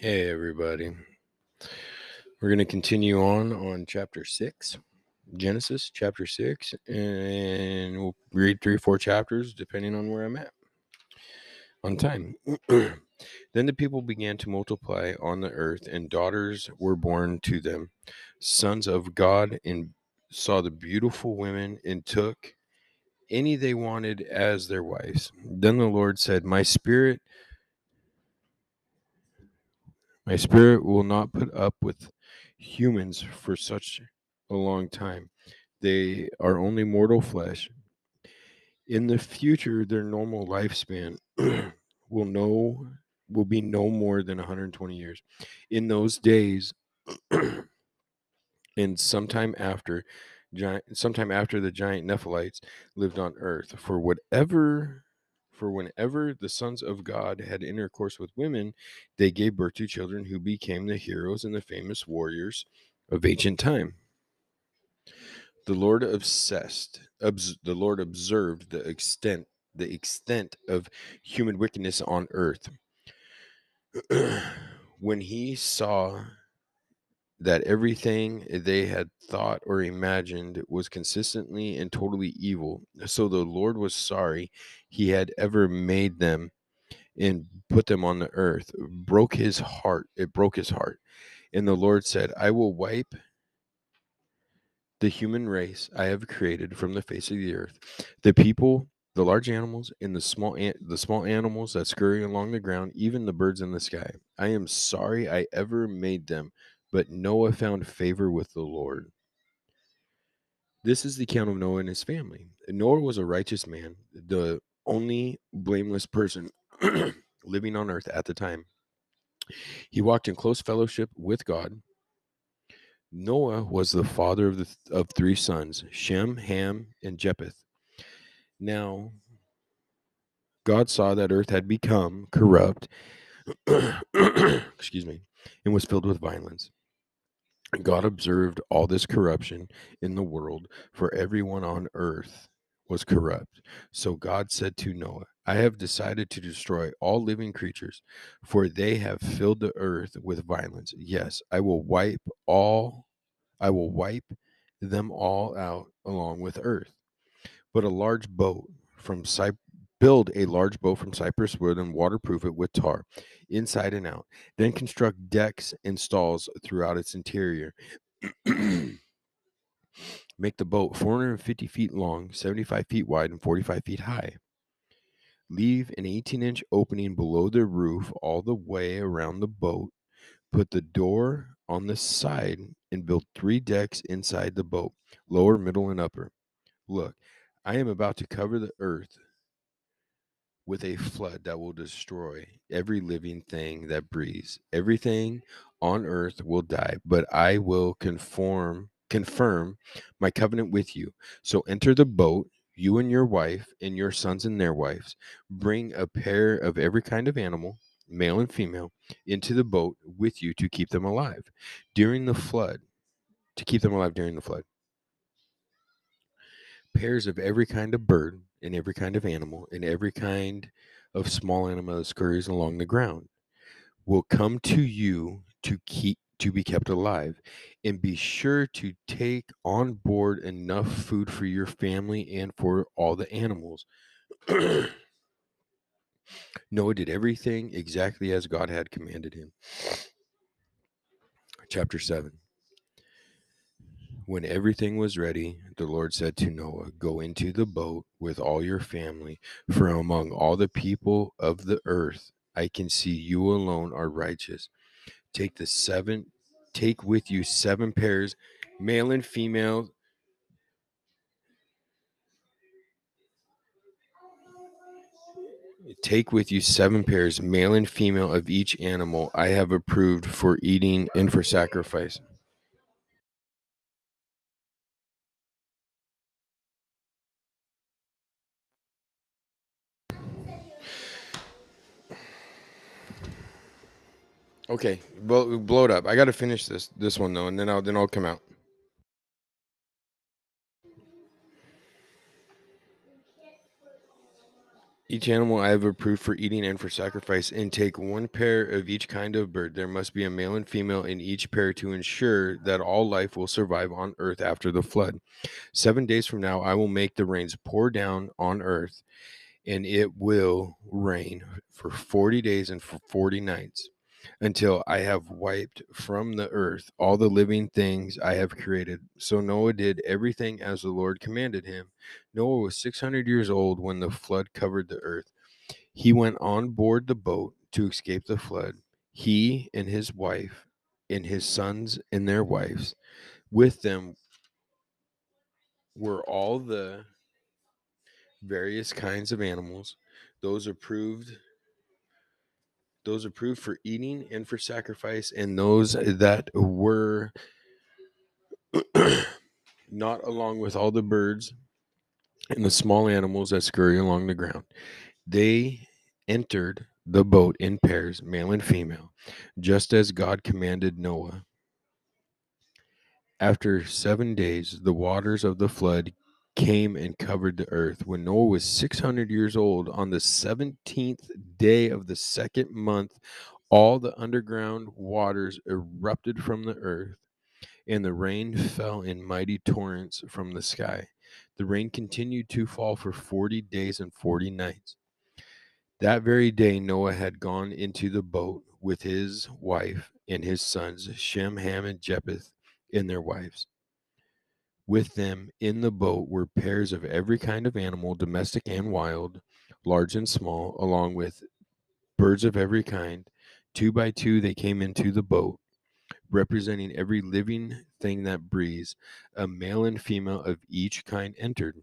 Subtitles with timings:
[0.00, 0.92] Hey, everybody.
[2.40, 4.78] We're going to continue on on chapter 6,
[5.36, 10.52] Genesis chapter 6, and we'll read three or four chapters depending on where I'm at
[11.82, 12.36] on time.
[12.68, 13.00] then
[13.52, 17.90] the people began to multiply on the earth, and daughters were born to them,
[18.38, 19.90] sons of God, and
[20.30, 22.54] saw the beautiful women and took
[23.30, 25.32] any they wanted as their wives.
[25.44, 27.20] Then the Lord said, My spirit
[30.28, 32.10] My spirit will not put up with
[32.58, 34.02] humans for such
[34.50, 35.30] a long time.
[35.80, 37.70] They are only mortal flesh.
[38.86, 41.16] In the future, their normal lifespan
[42.10, 42.88] will no
[43.30, 45.22] will be no more than 120 years.
[45.70, 46.74] In those days,
[48.76, 50.04] and sometime after,
[50.52, 52.60] giant, sometime after the giant Nephilites
[52.94, 55.04] lived on earth, for whatever
[55.58, 58.74] for whenever the sons of God had intercourse with women,
[59.18, 62.64] they gave birth to children who became the heroes and the famous warriors
[63.10, 63.94] of ancient time.
[65.66, 70.88] The Lord obsessed, obs- the Lord observed the extent, the extent of
[71.22, 72.70] human wickedness on earth.
[75.00, 76.24] when he saw
[77.40, 82.82] that everything they had thought or imagined was consistently and totally evil.
[83.06, 84.50] So the Lord was sorry
[84.88, 86.50] he had ever made them
[87.18, 88.72] and put them on the earth.
[88.78, 90.08] Broke his heart.
[90.16, 91.00] It broke his heart.
[91.52, 93.14] And the Lord said, I will wipe
[95.00, 97.78] the human race I have created from the face of the earth.
[98.22, 102.50] The people, the large animals, and the small an- the small animals that scurry along
[102.50, 104.10] the ground, even the birds in the sky.
[104.38, 106.52] I am sorry I ever made them
[106.92, 109.10] but Noah found favor with the Lord.
[110.84, 112.48] This is the account of Noah and his family.
[112.68, 116.50] Noah was a righteous man, the only blameless person
[117.44, 118.66] living on earth at the time.
[119.90, 121.80] He walked in close fellowship with God.
[123.10, 127.64] Noah was the father of the of three sons, Shem, Ham, and Japheth.
[128.60, 129.12] Now
[130.64, 132.88] God saw that earth had become corrupt,
[133.66, 135.22] excuse me,
[135.64, 136.70] and was filled with violence.
[137.82, 139.68] God observed all this corruption
[140.00, 142.48] in the world, for everyone on earth
[142.88, 143.60] was corrupt.
[143.92, 148.02] So God said to Noah, I have decided to destroy all living creatures,
[148.44, 150.94] for they have filled the earth with violence.
[150.96, 153.06] Yes, I will wipe all,
[153.60, 154.24] I will wipe
[154.80, 156.92] them all out along with earth.
[157.74, 159.58] But a large boat from cypress
[160.00, 163.04] Build a large boat from cypress wood and waterproof it with tar,
[163.50, 164.26] inside and out.
[164.56, 167.74] Then construct decks and stalls throughout its interior.
[170.38, 174.36] Make the boat 450 feet long, 75 feet wide, and 45 feet high.
[175.50, 179.90] Leave an 18 inch opening below the roof all the way around the boat.
[180.52, 182.60] Put the door on the side
[182.92, 184.92] and build three decks inside the boat
[185.28, 186.30] lower, middle, and upper.
[186.86, 187.16] Look,
[187.64, 189.18] I am about to cover the earth
[190.68, 194.60] with a flood that will destroy every living thing that breathes.
[194.72, 195.40] Everything
[195.80, 199.78] on earth will die, but I will conform confirm
[200.20, 201.14] my covenant with you.
[201.42, 205.16] So enter the boat, you and your wife and your sons and their wives.
[205.50, 208.92] Bring a pair of every kind of animal, male and female,
[209.26, 211.44] into the boat with you to keep them alive
[211.94, 212.82] during the flood.
[213.56, 214.64] To keep them alive during the flood
[216.94, 220.68] pairs of every kind of bird and every kind of animal and every kind
[221.14, 223.28] of small animal that scurries along the ground
[224.06, 227.40] will come to you to keep to be kept alive
[227.84, 233.16] and be sure to take on board enough food for your family and for all
[233.16, 233.86] the animals.
[236.70, 239.50] Noah did everything exactly as god had commanded him.
[241.68, 242.30] Chapter 7
[244.28, 248.62] When everything was ready, the Lord said to Noah, Go into the boat with all
[248.62, 249.40] your family,
[249.70, 254.68] for among all the people of the earth, I can see you alone are righteous.
[255.32, 256.26] Take the seven,
[256.74, 258.36] take with you seven pairs,
[258.78, 259.88] male and female.
[266.02, 270.58] Take with you seven pairs, male and female, of each animal I have approved for
[270.62, 272.20] eating and for sacrifice.
[284.70, 286.06] Okay, blow, blow it up.
[286.06, 288.40] I got to finish this this one though, and then I'll then I'll come out.
[295.10, 298.90] Each animal I have approved for eating and for sacrifice, and take one pair of
[298.90, 299.74] each kind of bird.
[299.74, 303.34] There must be a male and female in each pair to ensure that all life
[303.34, 305.20] will survive on earth after the flood.
[305.72, 309.02] Seven days from now, I will make the rains pour down on earth,
[309.66, 311.42] and it will rain
[311.72, 313.88] for 40 days and for 40 nights
[314.40, 319.00] until I have wiped from the earth all the living things I have created.
[319.18, 321.88] So Noah did everything as the Lord commanded him.
[322.34, 325.30] Noah was 600 years old when the flood covered the earth.
[325.92, 328.76] He went on board the boat to escape the flood,
[329.12, 330.66] he and his wife,
[331.10, 332.94] and his sons and their wives.
[333.50, 334.14] With them
[335.96, 337.04] were all the
[338.42, 339.96] various kinds of animals,
[340.42, 341.36] those approved
[343.08, 347.32] those approved for eating and for sacrifice, and those eh, that were
[349.90, 351.54] not along with all the birds
[352.50, 354.64] and the small animals that scurry along the ground.
[355.26, 355.88] They
[356.28, 359.12] entered the boat in pairs, male and female,
[359.58, 361.44] just as God commanded Noah.
[363.40, 366.12] After seven days, the waters of the flood
[366.58, 368.04] came and covered the earth.
[368.04, 373.12] When Noah was 600 years old, on the 17th day of the second month,
[373.70, 377.14] all the underground waters erupted from the earth,
[377.86, 381.06] and the rain fell in mighty torrents from the sky.
[381.58, 384.96] The rain continued to fall for 40 days and 40 nights.
[386.00, 391.08] That very day, Noah had gone into the boat with his wife and his sons,
[391.14, 392.50] Shem, Ham, and Japheth,
[392.92, 393.68] and their wives.
[394.88, 399.42] With them in the boat were pairs of every kind of animal, domestic and wild,
[399.84, 401.42] large and small, along with
[402.16, 403.28] birds of every kind.
[403.74, 405.60] Two by two, they came into the boat,
[406.30, 408.96] representing every living thing that breathes.
[409.36, 411.82] A male and female of each kind entered,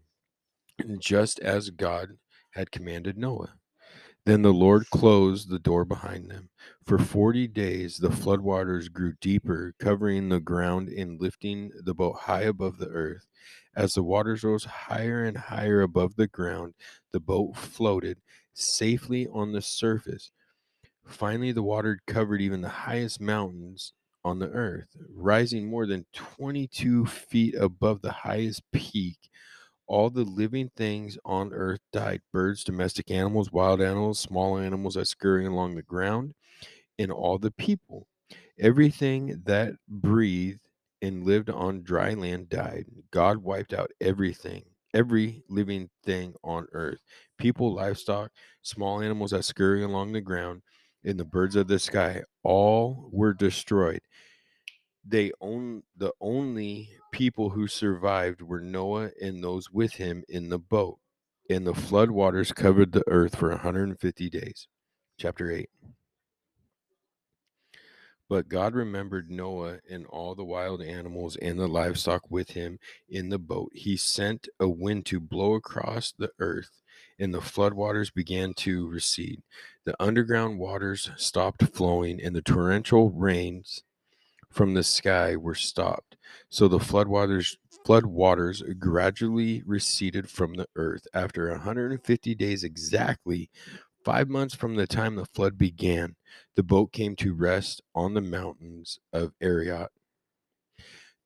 [0.98, 2.18] just as God
[2.54, 3.54] had commanded Noah.
[4.26, 6.50] Then the Lord closed the door behind them.
[6.84, 12.42] For forty days the floodwaters grew deeper, covering the ground and lifting the boat high
[12.42, 13.26] above the earth.
[13.74, 16.74] As the waters rose higher and higher above the ground,
[17.12, 18.20] the boat floated
[18.52, 20.30] safely on the surface.
[21.06, 23.92] Finally, the water covered even the highest mountains
[24.24, 29.30] on the earth, rising more than 22 feet above the highest peak
[29.86, 35.06] all the living things on earth died birds, domestic animals, wild animals, small animals that
[35.06, 36.34] scurry along the ground,
[36.98, 38.06] and all the people.
[38.58, 40.60] Everything that breathed
[41.02, 42.86] and lived on dry land died.
[43.10, 47.00] God wiped out everything, every living thing on earth
[47.38, 48.30] people, livestock,
[48.62, 50.62] small animals that scurry along the ground,
[51.04, 52.22] and the birds of the sky.
[52.42, 54.00] All were destroyed
[55.06, 60.58] they own the only people who survived were Noah and those with him in the
[60.58, 60.98] boat.
[61.48, 64.68] And the flood waters covered the earth for 150 days.
[65.18, 65.70] Chapter 8.
[68.28, 72.78] But God remembered Noah and all the wild animals and the livestock with him
[73.08, 73.70] in the boat.
[73.72, 76.82] He sent a wind to blow across the earth,
[77.18, 79.42] and the floodwaters began to recede.
[79.86, 83.84] The underground waters stopped flowing, and the torrential rains
[84.50, 86.16] from the sky were stopped.
[86.48, 87.56] So the floodwaters
[87.86, 91.06] floodwaters gradually receded from the earth.
[91.14, 93.48] After 150 days exactly,
[94.04, 96.16] five months from the time the flood began,
[96.56, 99.90] the boat came to rest on the mountains of Ararat.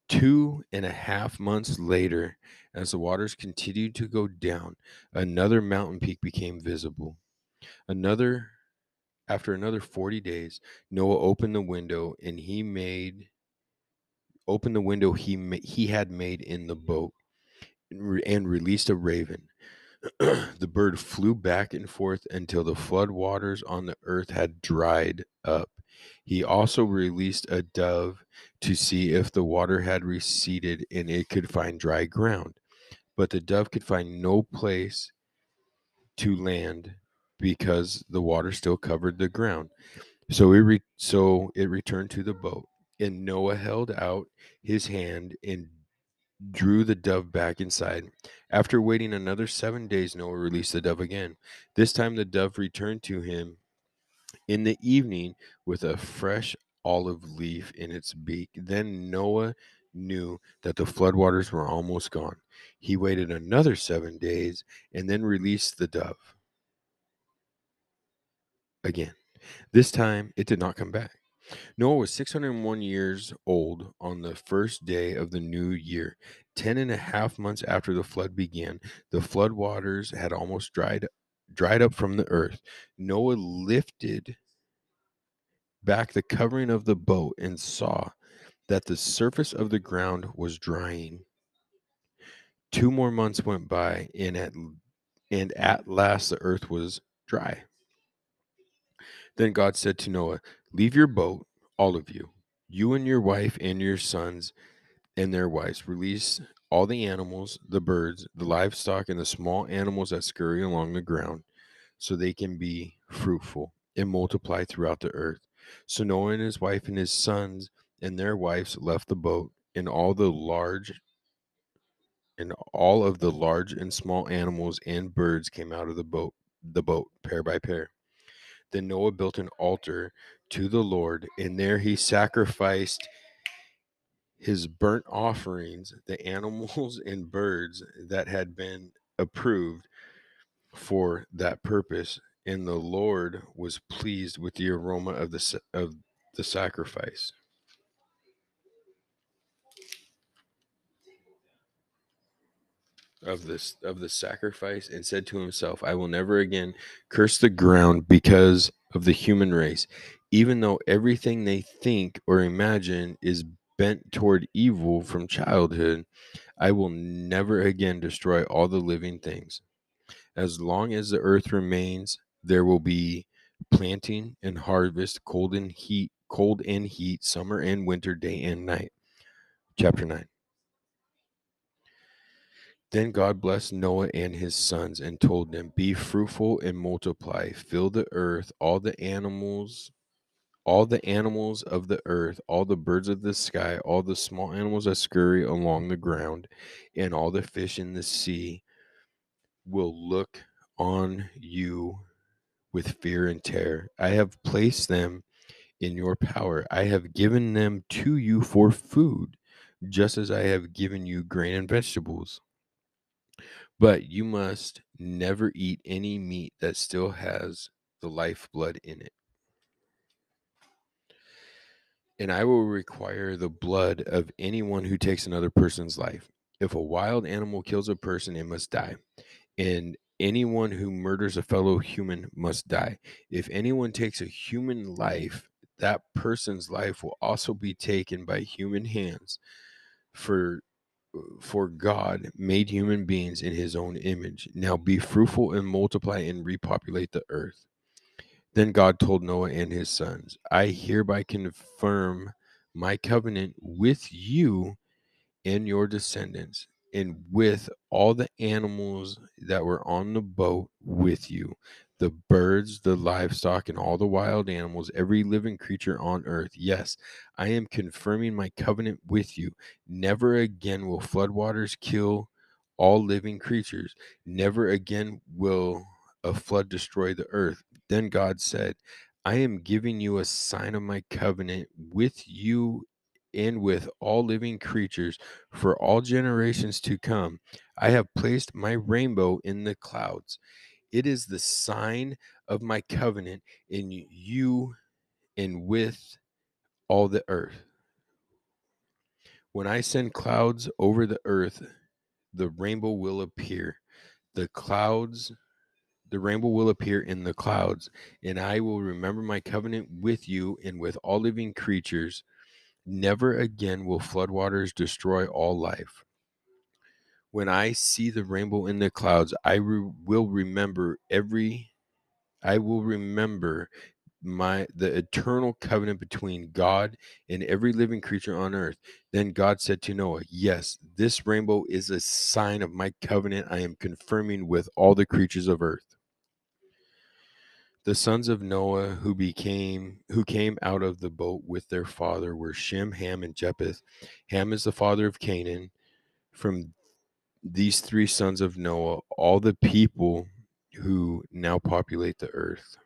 [0.08, 2.36] Two and a half months later,
[2.74, 4.76] as the waters continued to go down,
[5.14, 7.16] another mountain peak became visible.
[7.88, 8.48] Another
[9.30, 10.60] after another 40 days,
[10.90, 13.28] Noah opened the window and he made
[14.48, 17.14] opened the window he ma- he had made in the boat
[17.90, 19.48] and, re- and released a raven.
[20.18, 25.24] the bird flew back and forth until the flood waters on the earth had dried
[25.44, 25.70] up.
[26.24, 28.24] He also released a dove
[28.62, 32.54] to see if the water had receded and it could find dry ground.
[33.16, 35.12] But the dove could find no place
[36.16, 36.96] to land
[37.40, 39.70] because the water still covered the ground.
[40.30, 42.68] So it re- so it returned to the boat,
[43.00, 44.26] and Noah held out
[44.62, 45.68] his hand and
[46.52, 48.10] drew the dove back inside.
[48.50, 51.36] After waiting another seven days, Noah released the dove again.
[51.74, 53.56] This time the dove returned to him
[54.48, 55.34] in the evening
[55.66, 58.50] with a fresh olive leaf in its beak.
[58.54, 59.54] Then Noah
[59.92, 62.36] knew that the floodwaters were almost gone.
[62.78, 66.16] He waited another seven days and then released the dove
[68.84, 69.14] again.
[69.72, 71.12] This time it did not come back.
[71.76, 76.16] Noah was 601 years old on the first day of the new year.
[76.54, 81.06] Ten and a half months after the flood began, the flood waters had almost dried
[81.52, 82.60] dried up from the earth,
[82.96, 84.36] Noah lifted
[85.82, 88.10] back the covering of the boat and saw
[88.68, 91.24] that the surface of the ground was drying.
[92.70, 94.52] Two more months went by, and at
[95.30, 97.64] and at last the earth was dry.
[99.36, 100.40] Then God said to Noah,
[100.72, 101.46] Leave your boat,
[101.76, 102.30] all of you,
[102.68, 104.52] you and your wife and your sons
[105.16, 105.88] and their wives.
[105.88, 110.92] Release all the animals, the birds, the livestock, and the small animals that scurry along
[110.92, 111.42] the ground,
[111.98, 115.40] so they can be fruitful and multiply throughout the earth.
[115.86, 117.70] So Noah and his wife and his sons
[118.00, 120.92] and their wives left the boat, and all the large
[122.38, 126.32] and all of the large and small animals and birds came out of the boat,
[126.62, 127.90] the boat pair by pair.
[128.72, 130.12] Then Noah built an altar
[130.50, 133.06] to the Lord, and there he sacrificed
[134.38, 139.86] his burnt offerings, the animals and birds that had been approved
[140.74, 145.94] for that purpose, and the Lord was pleased with the aroma of the of
[146.34, 147.32] the sacrifice.
[153.22, 156.72] Of this of the sacrifice and said to himself i will never again
[157.10, 159.86] curse the ground because of the human race
[160.30, 163.44] even though everything they think or imagine is
[163.76, 166.04] bent toward evil from childhood
[166.58, 169.62] i will never again destroy all the living things.
[170.36, 173.26] As long as the earth remains there will be
[173.70, 178.92] planting and harvest cold and heat cold and heat summer and winter day and night.
[179.78, 180.24] Chapter 9
[182.92, 187.90] then God blessed Noah and his sons and told them, Be fruitful and multiply, fill
[187.90, 189.92] the earth, all the animals,
[190.64, 194.52] all the animals of the earth, all the birds of the sky, all the small
[194.52, 196.48] animals that scurry along the ground,
[196.96, 198.62] and all the fish in the sea
[199.66, 200.42] will look
[200.78, 202.00] on you
[202.72, 203.88] with fear and terror.
[203.98, 205.22] I have placed them
[205.80, 206.66] in your power.
[206.70, 209.36] I have given them to you for food,
[209.88, 212.40] just as I have given you grain and vegetables.
[213.80, 217.70] But you must never eat any meat that still has
[218.02, 219.14] the lifeblood in it.
[222.18, 226.28] And I will require the blood of anyone who takes another person's life.
[226.60, 228.96] If a wild animal kills a person, it must die.
[229.56, 232.98] And anyone who murders a fellow human must die.
[233.30, 238.84] If anyone takes a human life, that person's life will also be taken by human
[238.84, 239.38] hands.
[240.12, 240.60] For
[241.40, 244.48] for God made human beings in his own image.
[244.54, 247.66] Now be fruitful and multiply and repopulate the earth.
[248.54, 252.32] Then God told Noah and his sons, I hereby confirm
[252.74, 254.76] my covenant with you
[255.44, 261.54] and your descendants and with all the animals that were on the boat with you
[262.00, 266.52] the birds, the livestock, and all the wild animals, every living creature on earth.
[266.54, 266.96] Yes,
[267.38, 269.52] I am confirming my covenant with you.
[269.88, 272.30] Never again will floodwaters kill
[272.78, 273.94] all living creatures.
[274.26, 275.86] Never again will
[276.24, 277.62] a flood destroy the earth.
[277.88, 278.76] Then God said,
[279.24, 282.86] I am giving you a sign of my covenant with you
[283.34, 285.18] and with all living creatures
[285.52, 287.38] for all generations to come.
[287.78, 290.38] I have placed my rainbow in the clouds.
[290.92, 292.16] It is the sign
[292.48, 294.74] of my covenant in you
[295.36, 296.16] and with
[296.88, 297.64] all the earth.
[299.52, 301.62] When I send clouds over the earth,
[302.34, 303.76] the rainbow will appear.
[304.34, 305.32] The clouds,
[306.08, 307.88] the rainbow will appear in the clouds,
[308.22, 312.22] and I will remember my covenant with you and with all living creatures.
[312.86, 316.04] Never again will floodwaters destroy all life
[317.30, 321.70] when I see the rainbow in the clouds, I re- will remember every,
[322.42, 323.68] I will remember
[324.22, 326.96] my the eternal covenant between God
[327.28, 328.76] and every living creature on earth.
[329.12, 333.60] Then God said to Noah, Yes, this rainbow is a sign of my covenant I
[333.60, 335.96] am confirming with all the creatures of earth.
[337.84, 342.36] The sons of Noah who became who came out of the boat with their father
[342.36, 343.80] were Shem, Ham, and Japheth.
[344.28, 345.70] Ham is the father of Canaan.
[346.32, 346.74] From
[347.42, 350.26] these three sons of Noah, all the people
[350.74, 352.76] who now populate the earth.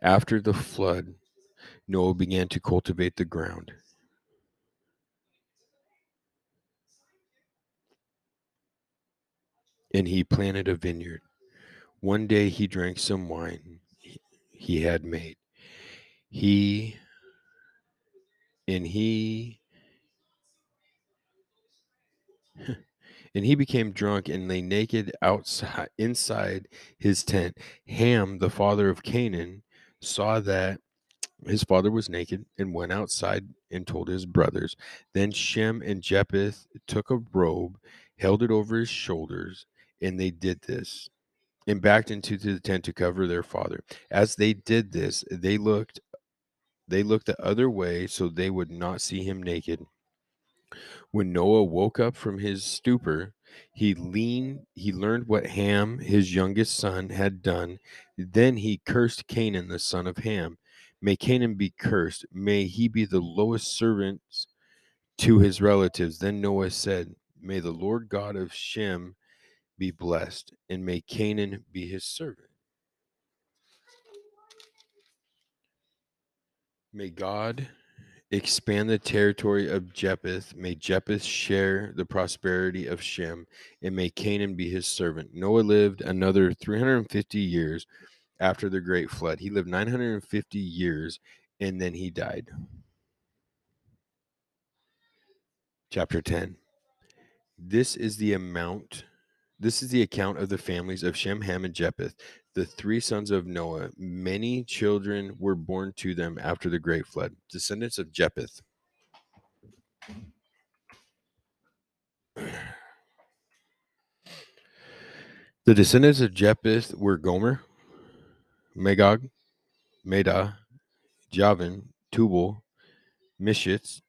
[0.00, 1.14] After the flood,
[1.86, 3.72] Noah began to cultivate the ground.
[9.94, 11.22] And he planted a vineyard.
[12.00, 13.80] One day he drank some wine
[14.58, 15.36] he had made.
[16.28, 16.96] He
[18.66, 19.57] and he
[23.34, 26.66] And he became drunk and lay naked outside inside
[26.98, 27.58] his tent.
[27.86, 29.62] Ham, the father of Canaan,
[30.00, 30.80] saw that
[31.46, 34.76] his father was naked and went outside and told his brothers.
[35.14, 37.78] Then Shem and Japheth took a robe,
[38.18, 39.66] held it over his shoulders,
[40.00, 41.08] and they did this
[41.66, 43.84] and backed into the tent to cover their father.
[44.10, 46.00] As they did this, they looked
[46.88, 49.86] they looked the other way so they would not see him naked.
[51.10, 53.34] When Noah woke up from his stupor,
[53.72, 57.78] he leaned he learned what Ham, his youngest son, had done.
[58.16, 60.58] Then he cursed Canaan, the son of Ham.
[61.00, 62.26] May Canaan be cursed.
[62.32, 64.20] May he be the lowest servant
[65.18, 66.18] to his relatives.
[66.18, 69.16] Then Noah said, May the Lord God of Shem
[69.78, 72.48] be blessed, and may Canaan be his servant.
[76.92, 77.68] May God
[78.30, 80.54] expand the territory of Japheth.
[80.54, 83.46] May Japheth share the prosperity of Shem,
[83.82, 85.30] and may Canaan be his servant.
[85.34, 87.86] Noah lived another 350 years
[88.40, 89.40] after the great flood.
[89.40, 91.20] He lived 950 years
[91.60, 92.50] and then he died.
[95.90, 96.56] Chapter 10.
[97.58, 99.04] This is the amount
[99.60, 102.14] this is the account of the families of Shem, Ham, and Japheth,
[102.54, 103.90] the three sons of Noah.
[103.96, 107.34] Many children were born to them after the great flood.
[107.50, 108.60] Descendants of Japheth.
[115.64, 117.60] The descendants of Japheth were Gomer,
[118.74, 119.28] Magog,
[120.02, 120.56] Meda,
[121.30, 122.62] Javan, Tubal,
[123.38, 124.00] Mishitz,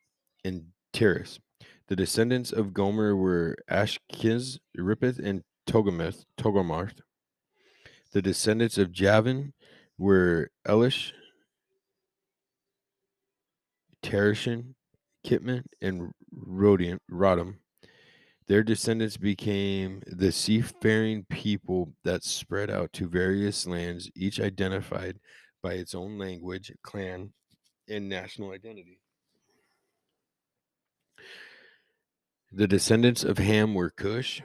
[0.45, 1.41] and Tiras.
[1.89, 6.99] The descendants of Gomer were Ashkiz, Rippeth, and Togameth, Togarmarth.
[8.11, 9.53] The descendants of Javan
[9.97, 11.13] were Elish,
[14.03, 14.75] Tereshin,
[15.25, 17.55] Kitman, and Rodian, Rodham.
[18.45, 25.19] Their descendants became the seafaring people that spread out to various lands, each identified
[25.63, 27.33] by its own language, clan,
[27.87, 28.99] and national identity.
[32.51, 34.41] The descendants of Ham were Cush,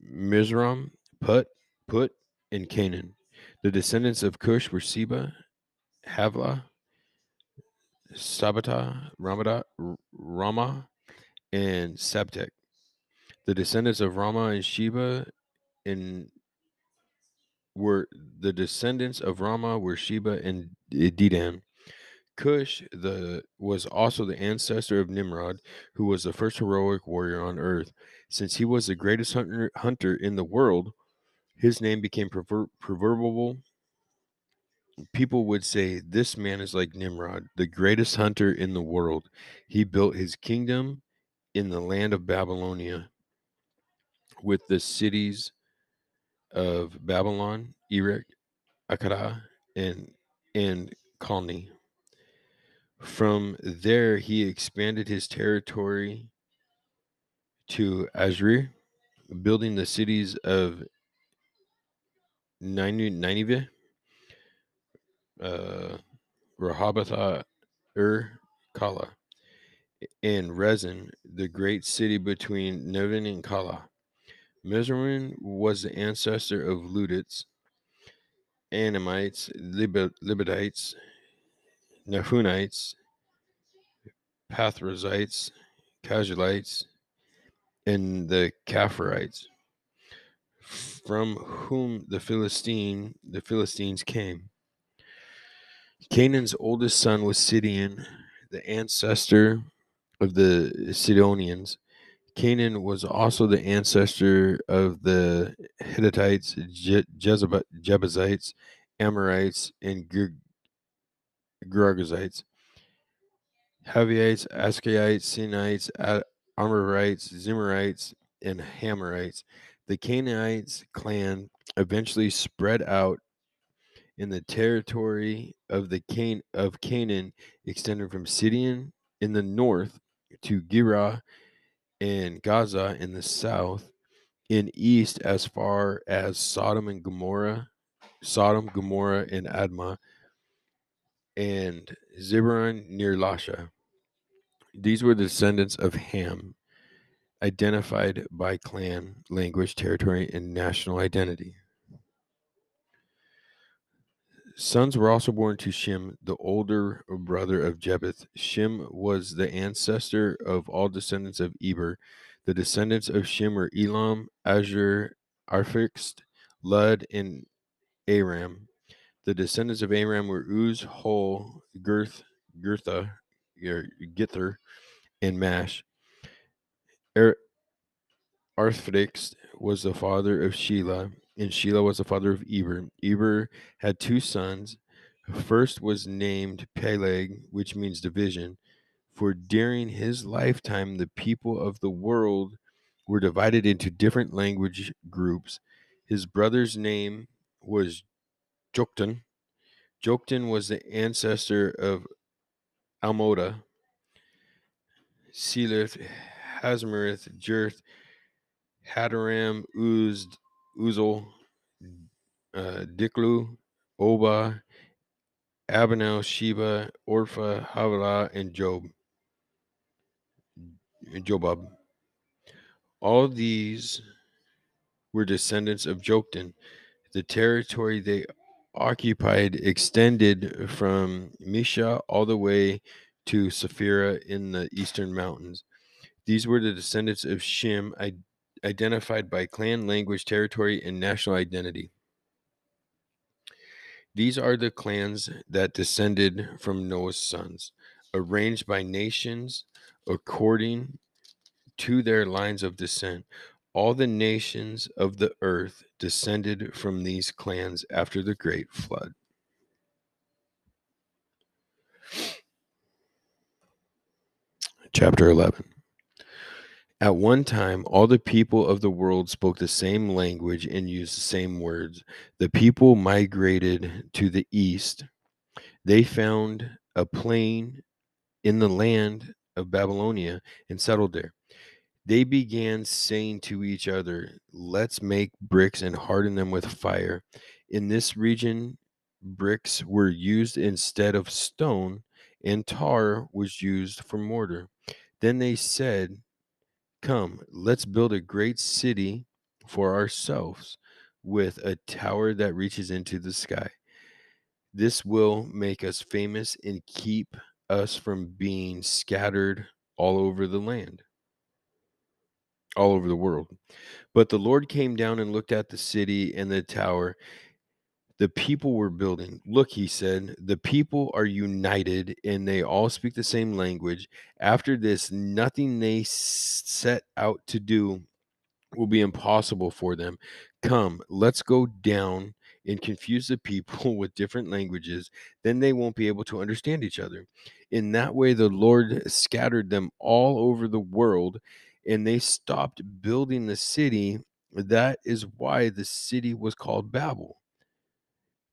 [0.00, 1.48] Mizraim, Put,
[1.86, 2.12] Put,
[2.50, 3.14] and Canaan.
[3.62, 5.34] The descendants of Cush were Seba,
[6.08, 6.64] Havlah,
[8.14, 9.64] Sabata, Ramada,
[10.12, 10.88] Rama,
[11.52, 12.48] and Sabtek.
[13.46, 15.26] The descendants of Rama and Sheba
[15.84, 16.28] and
[17.74, 21.62] were the descendants of Rama were Sheba and Dedan.
[22.40, 25.60] Cush the was also the ancestor of Nimrod,
[25.96, 27.92] who was the first heroic warrior on earth.
[28.30, 30.94] Since he was the greatest hunter, hunter in the world,
[31.54, 33.58] his name became prover- proverbial.
[35.12, 39.28] People would say, This man is like Nimrod, the greatest hunter in the world.
[39.68, 41.02] He built his kingdom
[41.52, 43.10] in the land of Babylonia
[44.42, 45.52] with the cities
[46.52, 48.24] of Babylon, Erech,
[48.90, 49.42] Akkad,
[49.76, 50.10] and,
[50.54, 51.68] and Calneh.
[53.00, 56.28] From there, he expanded his territory
[57.68, 58.68] to Azri,
[59.42, 60.82] building the cities of
[62.60, 63.68] Nineveh,
[65.40, 65.96] uh,
[66.58, 67.44] Rehoboth,
[67.96, 68.38] Ur,
[68.74, 69.08] Kala,
[70.22, 73.88] and Rezin, the great city between Nevin and Kala.
[74.62, 77.46] Mizraim was the ancestor of Ludites,
[78.70, 80.94] Anamites, Libidites,
[82.10, 82.94] Nephunites,
[84.52, 85.52] Pathrazites,
[86.04, 86.84] Casualites,
[87.86, 89.48] and the Capharites,
[91.06, 94.50] from whom the Philistine the Philistines came.
[96.10, 98.04] Canaan's oldest son was Sidon,
[98.50, 99.62] the ancestor
[100.20, 101.78] of the Sidonians.
[102.34, 108.54] Canaan was also the ancestor of the Hittites, Je- Jebusites,
[108.98, 110.08] Amorites, and
[111.68, 112.44] Girgashites,
[113.86, 115.90] Havites, Askaites, Sinites,
[116.58, 119.44] Amorites, Zimrites, and Hamorites.
[119.88, 123.18] The Canaanites clan eventually spread out
[124.18, 127.32] in the territory of the Can- of Canaan,
[127.64, 129.98] extended from Sidon in the north
[130.42, 131.22] to Gerar
[132.00, 133.90] and Gaza in the south,
[134.48, 137.68] in east as far as Sodom and Gomorrah,
[138.22, 139.96] Sodom, Gomorrah, and Admah,
[141.40, 143.70] and Ziberon near Lasha.
[144.74, 146.54] These were the descendants of Ham,
[147.42, 151.54] identified by clan, language, territory, and national identity.
[154.54, 158.26] Sons were also born to Shem, the older brother of Japheth.
[158.36, 161.98] Shem was the ancestor of all descendants of Eber.
[162.44, 165.12] The descendants of Shem were Elam, Azur,
[165.50, 166.20] Arphaxad,
[166.62, 167.46] Lud, and
[168.06, 168.68] Aram.
[169.26, 172.22] The descendants of Aram were Uz, Hol, Girth,
[172.60, 173.10] Girtha,
[174.14, 174.58] Gither,
[175.20, 175.84] and Mash.
[177.16, 177.36] Er,
[178.56, 182.88] was the father of Shelah, and Shelah was the father of Eber.
[183.02, 184.76] Eber had two sons.
[185.32, 188.56] First was named Peleg, which means division,
[189.14, 192.56] for during his lifetime the people of the world
[193.06, 195.60] were divided into different language groups.
[196.06, 197.28] His brother's name
[197.60, 198.02] was
[198.74, 199.22] Joktan.
[200.04, 202.06] Joktan was the ancestor of
[203.02, 203.62] Almoda,
[205.32, 206.00] Selith,
[206.62, 207.82] Hazmarith, Jerth,
[208.94, 210.26] Hadaram, Uz,
[210.78, 211.26] Uzel,
[212.54, 213.56] uh, Diklu,
[213.98, 214.62] Oba,
[215.68, 218.84] Abinel, Sheba, Orpha, Havilah, and Job.
[221.14, 221.66] Jobab.
[223.00, 224.02] All these
[225.12, 226.52] were descendants of Joktan.
[227.12, 228.24] The territory they
[228.80, 232.80] occupied extended from Misha all the way
[233.26, 235.64] to Saphira in the eastern mountains.
[236.26, 237.94] These were the descendants of Shem,
[238.64, 241.90] identified by clan, language, territory, and national identity.
[244.14, 247.72] These are the clans that descended from Noah's sons,
[248.12, 249.64] arranged by nations
[250.08, 250.98] according
[251.78, 253.24] to their lines of descent.
[253.72, 259.12] All the nations of the earth descended from these clans after the great flood.
[264.92, 265.64] Chapter 11
[267.00, 271.16] At one time, all the people of the world spoke the same language and used
[271.16, 272.02] the same words.
[272.40, 275.04] The people migrated to the east.
[275.84, 277.82] They found a plain
[278.42, 281.32] in the land of Babylonia and settled there.
[282.06, 287.22] They began saying to each other, Let's make bricks and harden them with fire.
[287.68, 288.78] In this region,
[289.22, 292.02] bricks were used instead of stone,
[292.44, 294.68] and tar was used for mortar.
[295.20, 296.16] Then they said,
[297.02, 299.24] Come, let's build a great city
[299.66, 300.78] for ourselves
[301.22, 303.70] with a tower that reaches into the sky.
[304.72, 307.36] This will make us famous and keep
[307.68, 311.02] us from being scattered all over the land,
[312.80, 313.48] all over the world.
[314.14, 317.16] But the Lord came down and looked at the city and the tower
[318.20, 319.40] the people were building.
[319.46, 324.10] Look, he said, the people are united and they all speak the same language.
[324.38, 328.02] After this, nothing they set out to do
[328.76, 330.18] will be impossible for them.
[330.62, 332.34] Come, let's go down
[332.66, 335.10] and confuse the people with different languages.
[335.42, 337.26] Then they won't be able to understand each other.
[337.70, 341.40] In that way, the Lord scattered them all over the world
[341.86, 344.18] and they stopped building the city.
[344.52, 347.40] That is why the city was called Babel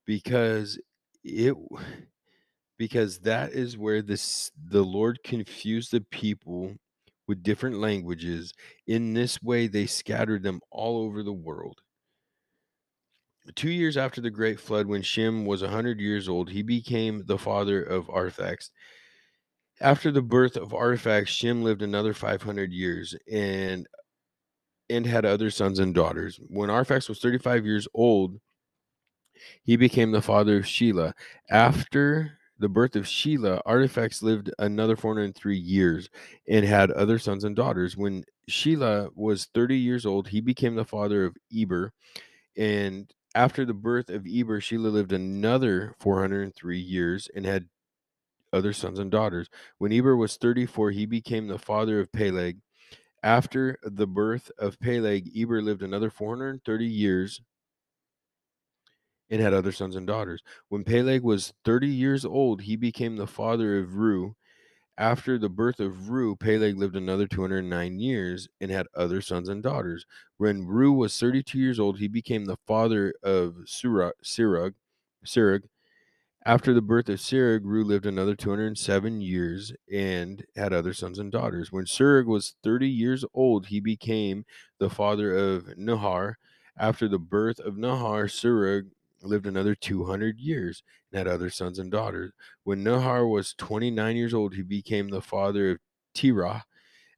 [0.06, 0.80] because
[1.24, 1.56] it
[2.78, 6.76] because that is where this the Lord confused the people
[7.28, 8.54] with different languages.
[8.86, 11.80] In this way, they scattered them all over the world.
[13.56, 17.24] Two years after the great flood, when Shem was a hundred years old, he became
[17.26, 18.70] the father of Arphaxad.
[19.80, 23.88] After the birth of Arphaxad, Shem lived another five hundred years and
[24.90, 26.40] and had other sons and daughters.
[26.48, 28.40] When Arphaxad was thirty-five years old,
[29.63, 31.13] he became the father of Shelah.
[31.50, 36.10] After the birth of Shelah, Arphaxad lived another 403 years
[36.48, 37.96] and had other sons and daughters.
[37.96, 41.94] When Shelah was 30 years old, he became the father of Eber.
[42.58, 47.68] And after the birth of Eber, Shelah lived another 403 years and had
[48.54, 49.50] other sons and daughters.
[49.78, 52.60] When Eber was 34, he became the father of Peleg.
[53.24, 57.42] After the birth of Peleg, Eber lived another 430 years
[59.30, 60.42] and had other sons and daughters.
[60.70, 64.36] When Peleg was 30 years old, he became the father of Reu.
[64.98, 69.62] After the birth of Reu, Peleg lived another 209 years and had other sons and
[69.62, 70.06] daughters.
[70.38, 74.14] When Reu was 32 years old, he became the father of Sirug.
[74.24, 74.74] Sirug.
[76.48, 81.30] After the birth of Sirug, Reu lived another 207 years and had other sons and
[81.30, 81.74] daughters.
[81.74, 84.46] When Sirug was 30 years old, he became
[84.80, 86.36] the father of Nahar.
[86.80, 91.92] After the birth of Nahar, Sirug lived another 200 years and had other sons and
[91.92, 92.32] daughters.
[92.64, 95.80] When Nahar was 29 years old, he became the father of
[96.14, 96.64] Terah.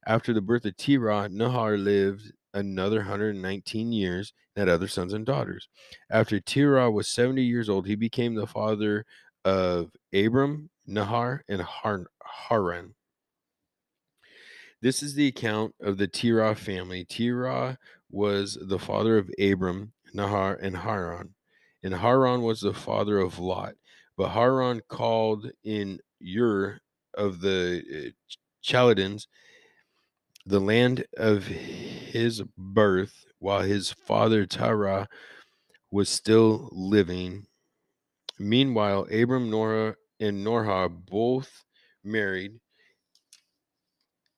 [0.04, 5.68] After the birth of Terah, Nahar lived another 119 years had other sons and daughters.
[6.10, 9.04] After Terah was 70 years old, he became the father
[9.44, 12.10] of Abram, Nahar, and Har-
[12.48, 12.94] Haran.
[14.82, 17.04] This is the account of the Terah family.
[17.04, 17.78] Terah
[18.10, 21.34] was the father of Abram, Nahar, and Haran.
[21.82, 23.74] And Haran was the father of Lot.
[24.16, 26.80] But Haran called in Ur
[27.14, 29.28] of the eh, Ch- Chaldeans,
[30.46, 35.08] the land of his birth, while his father Terah
[35.90, 37.46] was still living.
[38.38, 41.64] Meanwhile, Abram, Nora, and Norah both
[42.02, 42.60] married.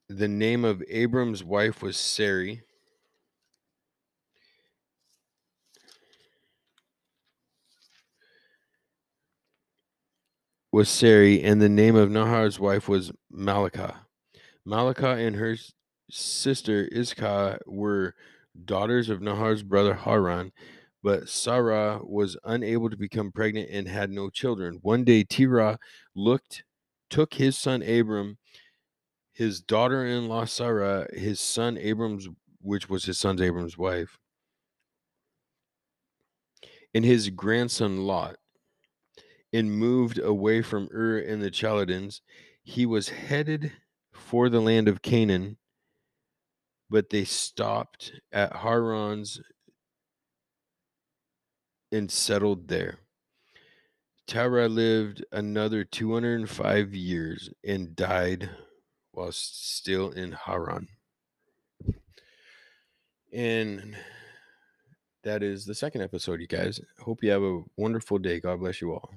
[0.08, 2.62] The name of Abram's wife was Sarai.
[10.72, 13.94] Was Sarai, and the name of Nahar's wife was Malakah.
[14.66, 15.56] Malakah and her
[16.12, 18.14] sister Iscah were
[18.64, 20.52] daughters of Nahar's brother Haran,
[21.02, 24.78] but Sarah was unable to become pregnant and had no children.
[24.82, 25.78] One day Terah
[26.14, 26.64] looked,
[27.10, 28.38] took his son Abram,
[29.32, 32.28] his daughter-in-law Sarah, his son Abram's,
[32.60, 34.18] which was his son's Abram's wife,
[36.94, 38.36] and his grandson Lot,
[39.52, 42.20] and moved away from Ur and the Chaldeans.
[42.62, 43.72] He was headed
[44.12, 45.56] for the land of Canaan,
[46.92, 49.40] but they stopped at Haran's
[51.90, 52.98] and settled there.
[54.26, 58.50] Terah lived another 205 years and died
[59.12, 60.88] while still in Haran.
[63.32, 63.96] And
[65.24, 66.78] that is the second episode, you guys.
[67.00, 68.38] Hope you have a wonderful day.
[68.38, 69.10] God bless you all.